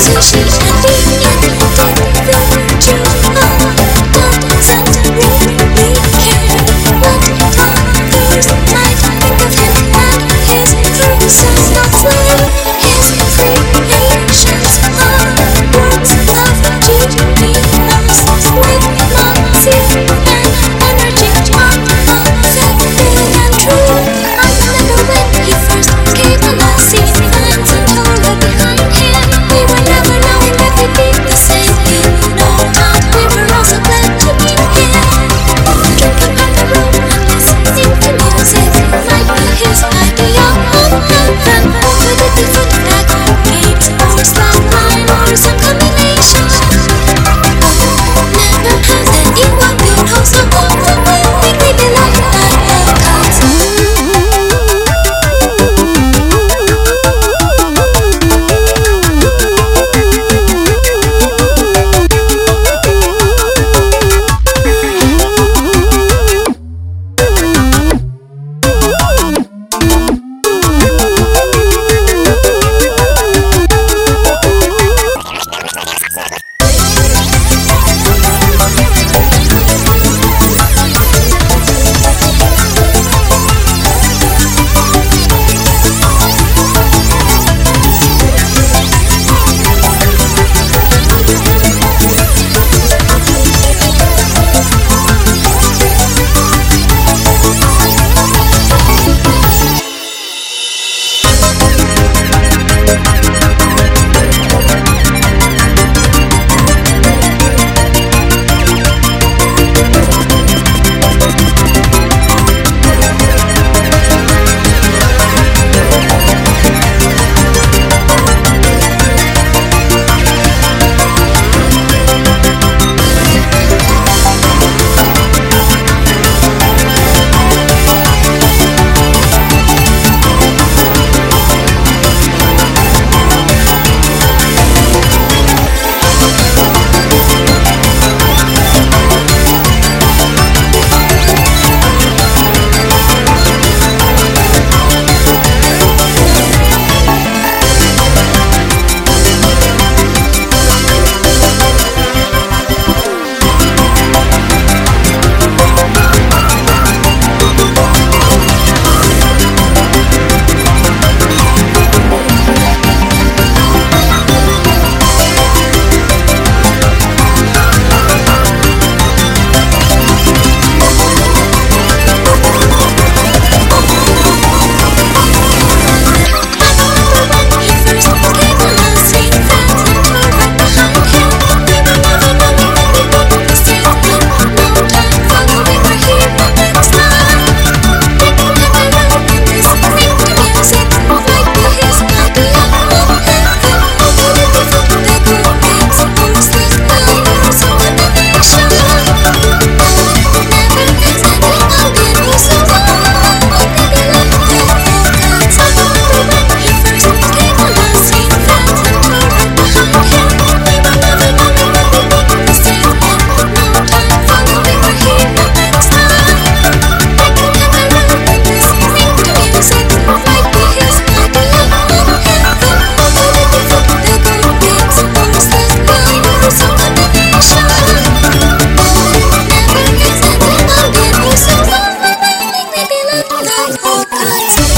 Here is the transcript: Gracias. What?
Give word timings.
Gracias. 0.00 0.29
What? 234.30 234.69